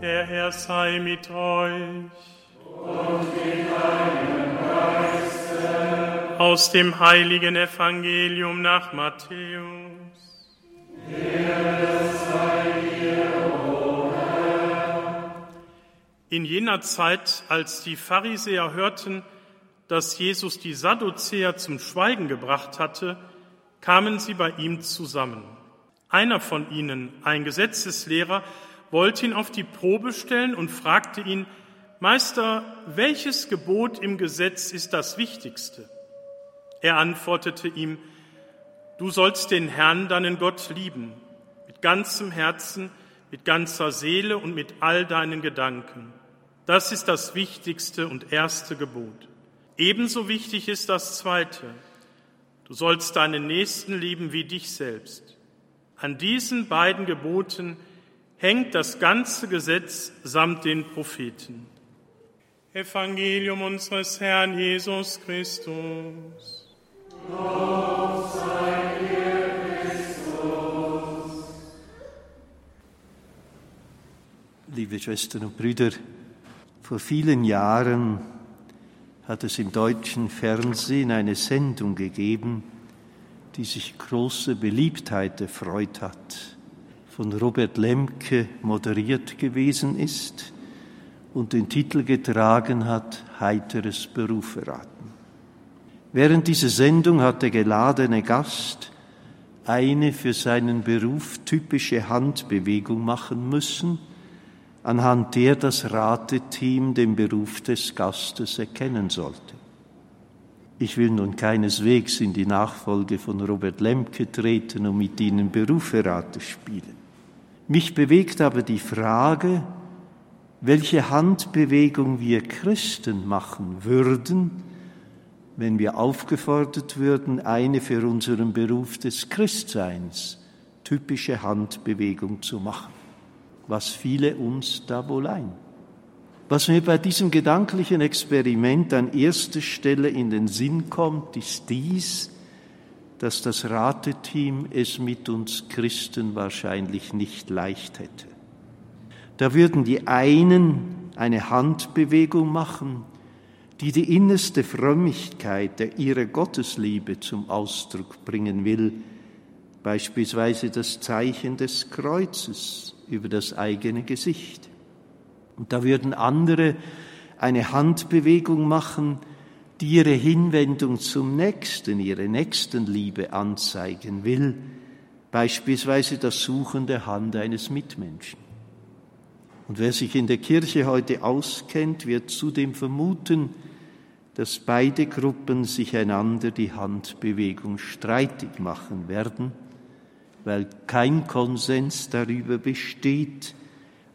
[0.00, 1.72] Der Herr sei mit euch.
[1.72, 6.38] Und mit deinem Geiste.
[6.38, 9.90] Aus dem heiligen Evangelium nach Matthäus.
[16.30, 19.22] In jener Zeit, als die Pharisäer hörten,
[19.88, 23.18] dass Jesus die Sadduzäer zum Schweigen gebracht hatte,
[23.82, 25.44] kamen sie bei ihm zusammen.
[26.08, 28.42] Einer von ihnen, ein Gesetzeslehrer,
[28.90, 31.46] wollte ihn auf die Probe stellen und fragte ihn,
[32.00, 35.88] Meister, welches Gebot im Gesetz ist das wichtigste?
[36.80, 37.98] Er antwortete ihm,
[38.98, 41.12] du sollst den Herrn, deinen Gott, lieben,
[41.66, 42.90] mit ganzem Herzen,
[43.30, 46.12] mit ganzer Seele und mit all deinen Gedanken.
[46.66, 49.28] Das ist das wichtigste und erste Gebot.
[49.76, 51.74] Ebenso wichtig ist das zweite.
[52.64, 55.36] Du sollst deinen Nächsten lieben wie dich selbst.
[55.96, 57.76] An diesen beiden Geboten
[58.40, 61.66] hängt das ganze Gesetz samt den Propheten.
[62.72, 66.74] Evangelium unseres Herrn Jesus Christus.
[67.28, 71.44] Lob sei dir, Christus.
[74.74, 75.90] Liebe Schwestern und Brüder,
[76.80, 78.20] vor vielen Jahren
[79.28, 82.62] hat es im deutschen Fernsehen eine Sendung gegeben,
[83.56, 86.56] die sich große Beliebtheit erfreut hat
[87.20, 90.54] von Robert Lemke moderiert gewesen ist
[91.34, 95.12] und den Titel getragen hat Heiteres Beruferaten.
[96.14, 98.90] Während dieser Sendung hat der geladene Gast
[99.66, 103.98] eine für seinen Beruf typische Handbewegung machen müssen,
[104.82, 109.56] anhand der das Rateteam den Beruf des Gastes erkennen sollte.
[110.78, 116.40] Ich will nun keineswegs in die Nachfolge von Robert Lemke treten und mit Ihnen Beruferate
[116.40, 116.99] spielen.
[117.70, 119.62] Mich bewegt aber die Frage,
[120.60, 124.64] welche Handbewegung wir Christen machen würden,
[125.56, 130.40] wenn wir aufgefordert würden, eine für unseren Beruf des Christseins
[130.82, 132.92] typische Handbewegung zu machen.
[133.68, 135.52] Was fiele uns da wohl ein?
[136.48, 142.32] Was mir bei diesem gedanklichen Experiment an erster Stelle in den Sinn kommt, ist dies,
[143.20, 148.26] dass das Rateteam es mit uns Christen wahrscheinlich nicht leicht hätte.
[149.36, 153.04] Da würden die einen eine Handbewegung machen,
[153.82, 158.94] die die innerste Frömmigkeit der ihrer Gottesliebe zum Ausdruck bringen will,
[159.82, 164.70] beispielsweise das Zeichen des Kreuzes über das eigene Gesicht.
[165.58, 166.74] Und da würden andere
[167.36, 169.18] eine Handbewegung machen,
[169.80, 174.58] die ihre Hinwendung zum Nächsten, ihre Nächstenliebe anzeigen will,
[175.30, 178.38] beispielsweise das Suchen der Hand eines Mitmenschen.
[179.68, 183.50] Und wer sich in der Kirche heute auskennt, wird zudem vermuten,
[184.34, 189.52] dass beide Gruppen sich einander die Handbewegung streitig machen werden,
[190.44, 193.54] weil kein Konsens darüber besteht,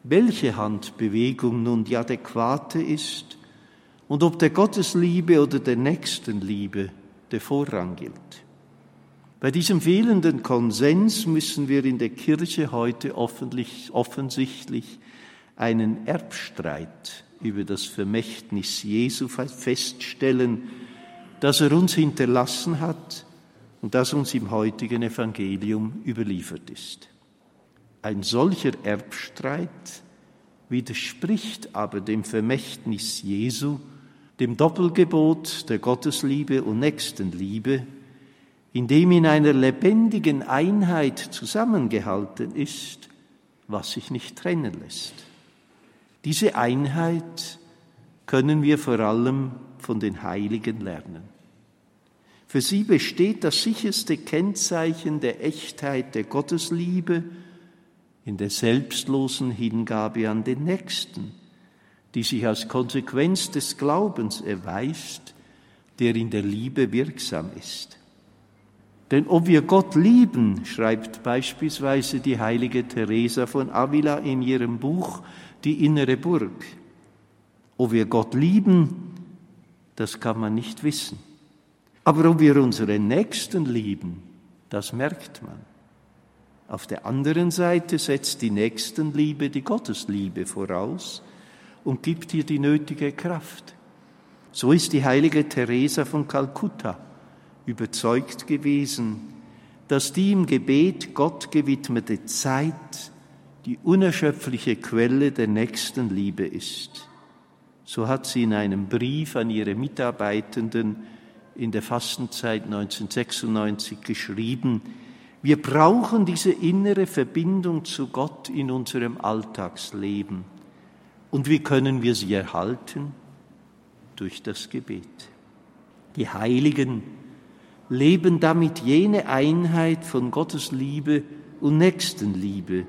[0.04, 3.38] welche Handbewegung nun die adäquate ist
[4.08, 6.90] und ob der Gottesliebe oder der Nächstenliebe
[7.32, 8.14] der Vorrang gilt.
[9.40, 15.00] Bei diesem fehlenden Konsens müssen wir in der Kirche heute offensichtlich
[15.56, 20.64] einen Erbstreit über das Vermächtnis Jesu feststellen,
[21.42, 23.26] das er uns hinterlassen hat
[23.82, 27.10] und das uns im heutigen Evangelium überliefert ist.
[28.02, 29.70] Ein solcher Erbstreit
[30.70, 33.80] widerspricht aber dem Vermächtnis Jesu,
[34.40, 37.86] dem Doppelgebot der Gottesliebe und Nächstenliebe,
[38.74, 43.10] in dem in einer lebendigen Einheit zusammengehalten ist,
[43.68, 45.14] was sich nicht trennen lässt.
[46.26, 47.60] Diese Einheit
[48.26, 51.24] können wir vor allem von den Heiligen lernen.
[52.48, 57.24] Für sie besteht das sicherste Kennzeichen der Echtheit der Gottesliebe
[58.26, 61.32] in der selbstlosen Hingabe an den Nächsten,
[62.16, 65.36] die sich als Konsequenz des Glaubens erweist,
[66.00, 67.98] der in der Liebe wirksam ist.
[69.12, 75.22] Denn ob wir Gott lieben, schreibt beispielsweise die heilige Teresa von Avila in ihrem Buch
[75.64, 76.64] Die innere Burg,
[77.78, 79.14] ob wir Gott lieben,
[79.96, 81.18] das kann man nicht wissen.
[82.04, 84.22] Aber ob wir unseren Nächsten lieben,
[84.70, 85.58] das merkt man.
[86.68, 91.22] Auf der anderen Seite setzt die Nächstenliebe die Gottesliebe voraus
[91.86, 93.76] und gibt ihr die nötige Kraft.
[94.52, 96.98] So ist die heilige Teresa von Kalkutta
[97.66, 99.22] überzeugt gewesen,
[99.88, 103.12] dass die im Gebet Gott gewidmete Zeit
[103.66, 107.08] die unerschöpfliche Quelle der Nächstenliebe ist.
[107.84, 110.98] So hat sie in einem Brief an ihre Mitarbeitenden
[111.56, 114.82] in der Fastenzeit 1996 geschrieben,
[115.42, 120.55] wir brauchen diese innere Verbindung zu Gott in unserem Alltagsleben.
[121.36, 123.12] Und wie können wir sie erhalten?
[124.16, 125.30] Durch das Gebet.
[126.16, 127.04] Die Heiligen
[127.90, 131.24] leben damit jene Einheit von Gottes Liebe
[131.60, 132.86] und Nächstenliebe,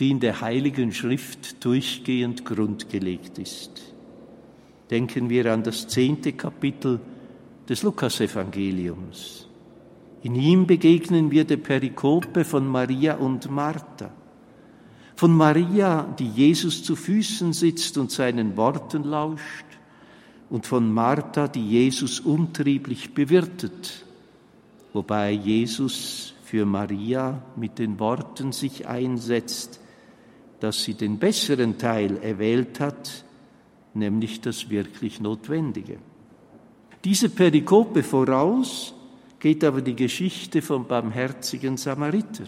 [0.00, 3.94] die in der Heiligen Schrift durchgehend grundgelegt ist.
[4.90, 6.98] Denken wir an das zehnte Kapitel
[7.68, 9.46] des Lukasevangeliums.
[10.24, 14.10] In ihm begegnen wir der Perikope von Maria und Martha.
[15.20, 19.66] Von Maria, die Jesus zu Füßen sitzt und seinen Worten lauscht,
[20.48, 24.06] und von Martha, die Jesus untrieblich bewirtet,
[24.94, 29.78] wobei Jesus für Maria mit den Worten sich einsetzt,
[30.58, 33.26] dass sie den besseren Teil erwählt hat,
[33.92, 35.98] nämlich das wirklich Notwendige.
[37.04, 38.94] Diese Perikope voraus
[39.38, 42.46] geht aber die Geschichte vom barmherzigen Samariter,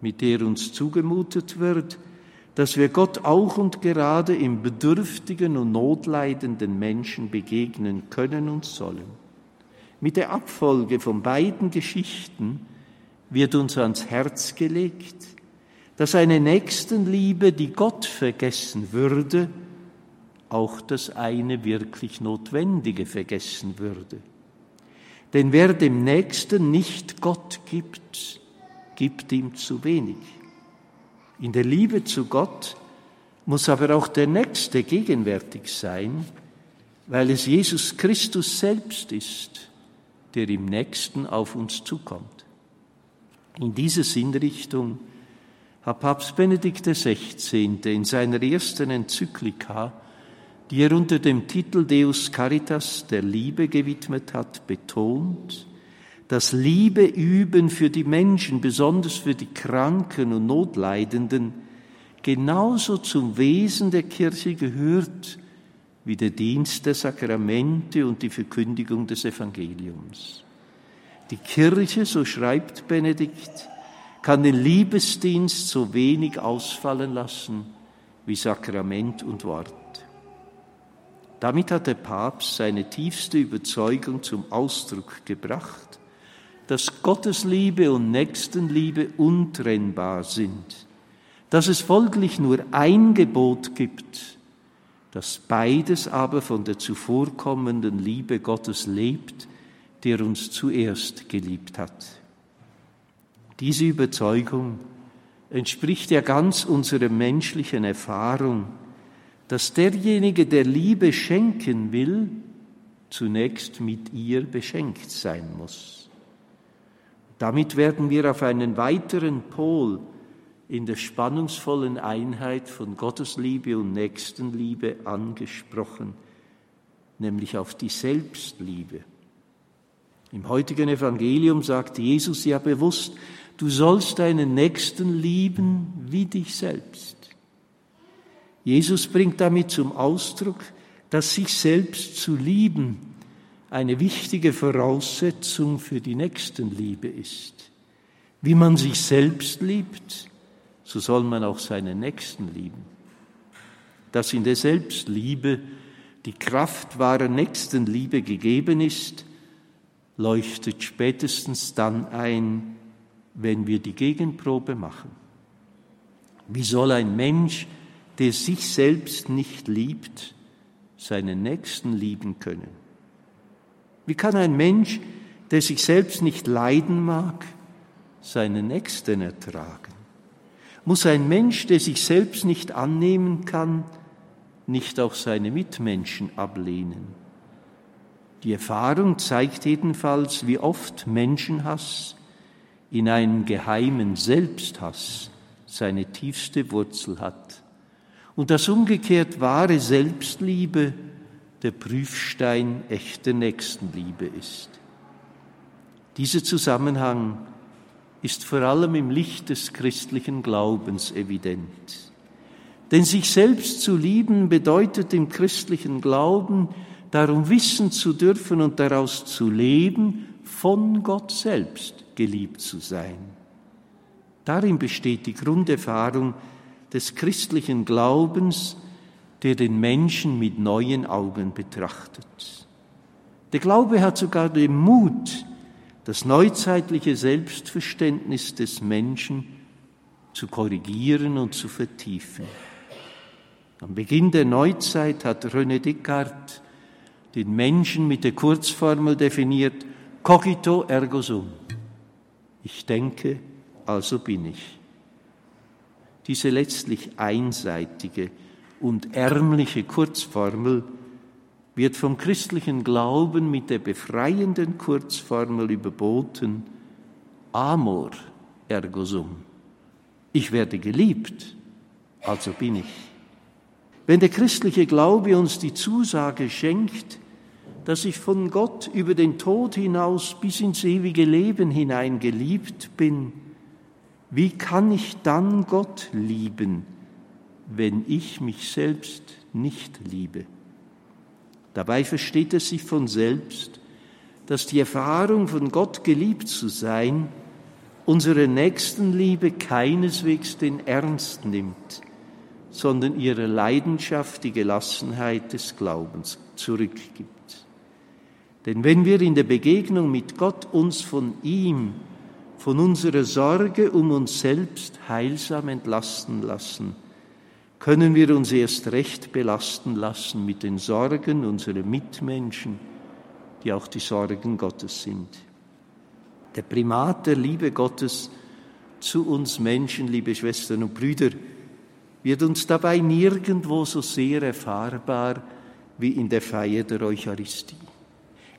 [0.00, 1.98] mit der uns zugemutet wird,
[2.54, 9.06] dass wir Gott auch und gerade im bedürftigen und notleidenden Menschen begegnen können und sollen.
[10.00, 12.66] Mit der Abfolge von beiden Geschichten
[13.30, 15.26] wird uns ans Herz gelegt,
[15.96, 19.48] dass eine Nächstenliebe, die Gott vergessen würde,
[20.48, 24.18] auch das eine wirklich Notwendige vergessen würde.
[25.32, 28.40] Denn wer dem Nächsten nicht Gott gibt,
[28.98, 30.16] gibt ihm zu wenig.
[31.38, 32.76] In der Liebe zu Gott
[33.46, 36.24] muss aber auch der Nächste gegenwärtig sein,
[37.06, 39.70] weil es Jesus Christus selbst ist,
[40.34, 42.44] der im Nächsten auf uns zukommt.
[43.60, 44.98] In diese Sinnrichtung
[45.82, 47.76] hat Papst Benedikt XVI.
[47.84, 49.92] in seiner ersten Enzyklika
[50.70, 55.66] die er unter dem Titel Deus Caritas der Liebe gewidmet hat, betont,
[56.28, 61.54] dass Liebe üben für die Menschen, besonders für die Kranken und Notleidenden,
[62.22, 65.38] genauso zum Wesen der Kirche gehört
[66.04, 70.42] wie der Dienst der Sakramente und die Verkündigung des Evangeliums.
[71.30, 73.68] Die Kirche, so schreibt Benedikt,
[74.22, 77.66] kann den Liebesdienst so wenig ausfallen lassen
[78.26, 79.74] wie Sakrament und Wort.
[81.40, 85.97] Damit hat der Papst seine tiefste Überzeugung zum Ausdruck gebracht,
[86.68, 90.86] dass Gottesliebe und Nächstenliebe untrennbar sind,
[91.50, 94.38] dass es folglich nur ein Gebot gibt,
[95.12, 99.48] dass beides aber von der zuvorkommenden Liebe Gottes lebt,
[100.04, 102.06] der uns zuerst geliebt hat.
[103.60, 104.78] Diese Überzeugung
[105.50, 108.66] entspricht ja ganz unserer menschlichen Erfahrung,
[109.48, 112.28] dass derjenige, der Liebe schenken will,
[113.08, 116.07] zunächst mit ihr beschenkt sein muss.
[117.38, 120.00] Damit werden wir auf einen weiteren Pol
[120.68, 126.14] in der spannungsvollen Einheit von Gottesliebe und Nächstenliebe angesprochen,
[127.18, 129.00] nämlich auf die Selbstliebe.
[130.30, 133.14] Im heutigen Evangelium sagt Jesus ja bewusst,
[133.56, 137.16] du sollst deinen Nächsten lieben wie dich selbst.
[138.62, 140.62] Jesus bringt damit zum Ausdruck,
[141.08, 143.07] dass sich selbst zu lieben
[143.70, 147.70] eine wichtige Voraussetzung für die Nächstenliebe ist.
[148.40, 150.28] Wie man sich selbst liebt,
[150.84, 152.82] so soll man auch seinen Nächsten lieben.
[154.12, 155.60] Dass in der Selbstliebe
[156.24, 159.26] die Kraft wahrer Nächstenliebe gegeben ist,
[160.16, 162.76] leuchtet spätestens dann ein,
[163.34, 165.10] wenn wir die Gegenprobe machen.
[166.48, 167.66] Wie soll ein Mensch
[168.18, 170.34] der sich selbst nicht liebt,
[170.96, 172.77] seinen Nächsten lieben können?
[174.08, 175.00] Wie kann ein Mensch,
[175.50, 177.44] der sich selbst nicht leiden mag,
[178.22, 179.92] seinen Nächsten ertragen?
[180.86, 183.84] Muss ein Mensch, der sich selbst nicht annehmen kann,
[184.66, 187.08] nicht auch seine Mitmenschen ablehnen?
[188.44, 192.16] Die Erfahrung zeigt jedenfalls, wie oft Menschenhass
[192.90, 195.30] in einem geheimen Selbsthass
[195.66, 197.62] seine tiefste Wurzel hat
[198.36, 200.94] und dass umgekehrt wahre Selbstliebe
[201.62, 204.70] der Prüfstein echter Nächstenliebe ist.
[206.16, 207.38] Dieser Zusammenhang
[208.22, 212.12] ist vor allem im Licht des christlichen Glaubens evident.
[212.90, 216.68] Denn sich selbst zu lieben bedeutet im christlichen Glauben
[217.10, 223.16] darum wissen zu dürfen und daraus zu leben, von Gott selbst geliebt zu sein.
[224.44, 226.34] Darin besteht die Grunderfahrung
[226.92, 228.76] des christlichen Glaubens,
[229.42, 232.66] der den Menschen mit neuen Augen betrachtet.
[233.52, 235.44] Der Glaube hat sogar den Mut,
[236.04, 239.46] das neuzeitliche Selbstverständnis des Menschen
[240.32, 242.44] zu korrigieren und zu vertiefen.
[243.80, 246.62] Am Beginn der Neuzeit hat René Descartes
[247.34, 249.86] den Menschen mit der Kurzformel definiert,
[250.22, 251.52] cogito ergo sum.
[252.64, 253.38] Ich denke,
[253.86, 254.78] also bin ich.
[256.26, 258.30] Diese letztlich einseitige
[258.80, 260.84] und ärmliche Kurzformel
[261.74, 266.64] wird vom christlichen Glauben mit der befreienden Kurzformel überboten,
[267.52, 268.10] amor
[268.68, 269.36] ergo sum.
[270.32, 271.56] Ich werde geliebt,
[272.22, 273.08] also bin ich.
[274.06, 277.18] Wenn der christliche Glaube uns die Zusage schenkt,
[277.84, 283.32] dass ich von Gott über den Tod hinaus bis ins ewige Leben hinein geliebt bin,
[284.30, 286.84] wie kann ich dann Gott lieben,
[287.68, 289.22] wenn ich mich selbst
[289.52, 290.46] nicht liebe?
[291.74, 293.80] Dabei versteht es sich von selbst,
[294.46, 297.28] dass die Erfahrung von Gott geliebt zu sein
[298.08, 302.00] unsere Nächstenliebe keineswegs den Ernst nimmt,
[302.70, 307.66] sondern ihre Leidenschaft die Gelassenheit des Glaubens zurückgibt.
[308.64, 311.92] Denn wenn wir in der Begegnung mit Gott uns von ihm,
[312.56, 316.96] von unserer Sorge um uns selbst heilsam entlasten lassen,
[317.78, 322.78] können wir uns erst recht belasten lassen mit den Sorgen unserer Mitmenschen,
[323.62, 325.28] die auch die Sorgen Gottes sind.
[326.56, 328.30] Der Primat der Liebe Gottes
[329.00, 331.30] zu uns Menschen, liebe Schwestern und Brüder,
[332.22, 335.42] wird uns dabei nirgendwo so sehr erfahrbar
[335.98, 337.76] wie in der Feier der Eucharistie.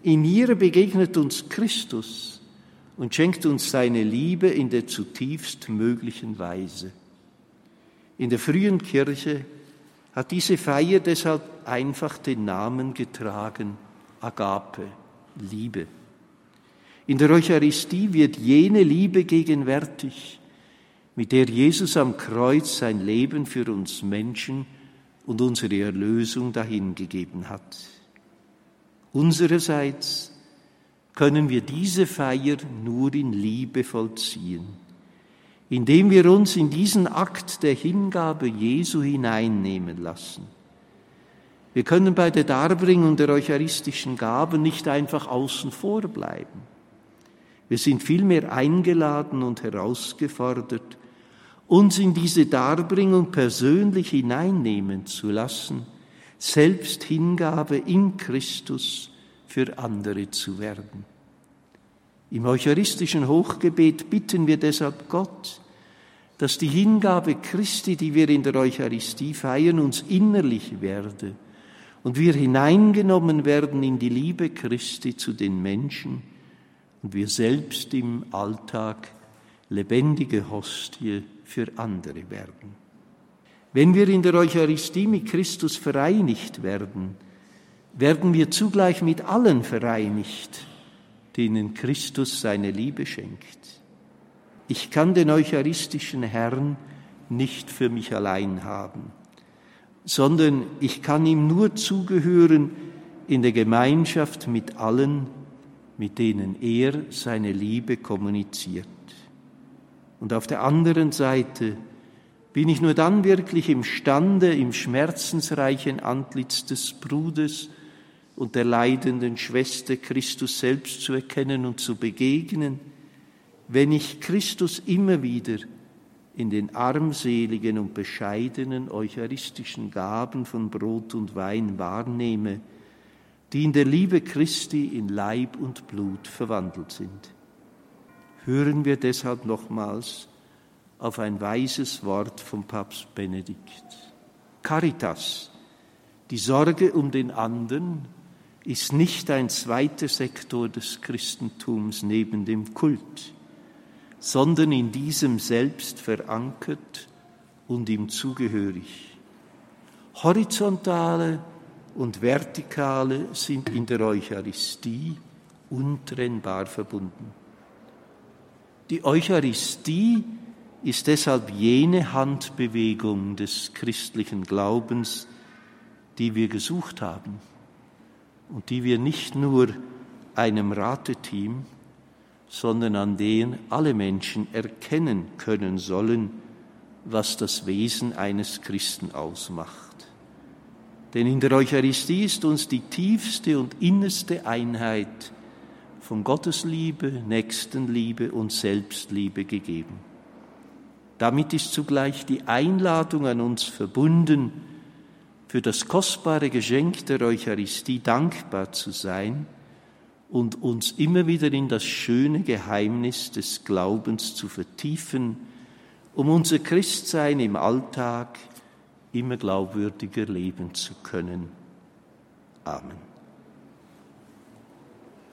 [0.02, 2.42] In ihr begegnet uns Christus
[2.96, 6.92] und schenkt uns seine Liebe in der zutiefst möglichen Weise.
[8.20, 9.46] In der frühen Kirche
[10.14, 13.78] hat diese Feier deshalb einfach den Namen getragen,
[14.20, 14.88] Agape,
[15.50, 15.88] Liebe.
[17.08, 20.40] In der Eucharistie wird jene Liebe gegenwärtig,
[21.16, 24.66] mit der Jesus am Kreuz sein Leben für uns Menschen
[25.26, 27.78] und unsere Erlösung dahingegeben hat.
[29.14, 30.34] Unsererseits
[31.14, 34.68] können wir diese Feier nur in Liebe vollziehen,
[35.70, 40.48] indem wir uns in diesen Akt der Hingabe Jesu hineinnehmen lassen.
[41.74, 46.62] Wir können bei der Darbringung der eucharistischen Gaben nicht einfach außen vor bleiben.
[47.68, 50.98] Wir sind vielmehr eingeladen und herausgefordert,
[51.68, 55.86] uns in diese Darbringung persönlich hineinnehmen zu lassen–
[56.40, 59.12] Selbsthingabe in Christus
[59.46, 61.04] für andere zu werden.
[62.32, 65.60] Im eucharistischen Hochgebet bitten wir deshalb Gott,
[66.38, 71.36] dass die Hingabe Christi, die wir in der Eucharistie feiern, uns innerlich werde
[72.04, 76.22] und wir hineingenommen werden in die Liebe Christi zu den Menschen
[77.02, 79.12] und wir selbst im Alltag
[79.70, 82.76] lebendige Hostie für andere werden.
[83.74, 87.16] Wenn wir in der Eucharistie mit Christus vereinigt werden,
[87.94, 90.66] werden wir zugleich mit allen vereinigt,
[91.40, 93.82] denen Christus seine Liebe schenkt.
[94.68, 96.76] Ich kann den eucharistischen Herrn
[97.30, 99.14] nicht für mich allein haben,
[100.04, 102.72] sondern ich kann ihm nur zugehören
[103.28, 105.28] in der Gemeinschaft mit allen,
[105.98, 108.88] mit denen er seine Liebe kommuniziert.
[110.20, 111.78] Und auf der anderen Seite
[112.52, 117.70] bin ich nur dann wirklich imstande, im schmerzensreichen Antlitz des Bruders
[118.40, 122.80] und der leidenden Schwester Christus selbst zu erkennen und zu begegnen,
[123.68, 125.58] wenn ich Christus immer wieder
[126.38, 132.62] in den armseligen und bescheidenen eucharistischen Gaben von Brot und Wein wahrnehme,
[133.52, 137.34] die in der Liebe Christi in Leib und Blut verwandelt sind.
[138.46, 140.30] Hören wir deshalb nochmals
[140.98, 144.14] auf ein weises Wort vom Papst Benedikt.
[144.62, 145.52] Caritas,
[146.32, 148.08] die Sorge um den anderen,
[148.66, 153.34] ist nicht ein zweiter Sektor des Christentums neben dem Kult,
[154.20, 157.08] sondern in diesem selbst verankert
[157.68, 159.18] und ihm zugehörig.
[160.16, 161.40] Horizontale
[161.96, 165.16] und vertikale sind in der Eucharistie
[165.70, 167.32] untrennbar verbunden.
[168.90, 170.24] Die Eucharistie
[170.84, 175.28] ist deshalb jene Handbewegung des christlichen Glaubens,
[176.18, 177.40] die wir gesucht haben
[178.50, 179.70] und die wir nicht nur
[180.36, 181.66] einem Rateteam,
[182.48, 186.32] sondern an denen alle Menschen erkennen können sollen,
[187.06, 190.08] was das Wesen eines Christen ausmacht.
[191.14, 195.32] Denn in der Eucharistie ist uns die tiefste und innerste Einheit
[196.02, 200.00] von Gottesliebe, Nächstenliebe und Selbstliebe gegeben.
[201.18, 204.52] Damit ist zugleich die Einladung an uns verbunden,
[205.50, 209.48] für das kostbare Geschenk der Eucharistie dankbar zu sein
[210.30, 215.38] und uns immer wieder in das schöne Geheimnis des Glaubens zu vertiefen,
[216.14, 218.38] um unser Christsein im Alltag
[219.12, 221.50] immer glaubwürdiger leben zu können.
[222.64, 223.09] Amen.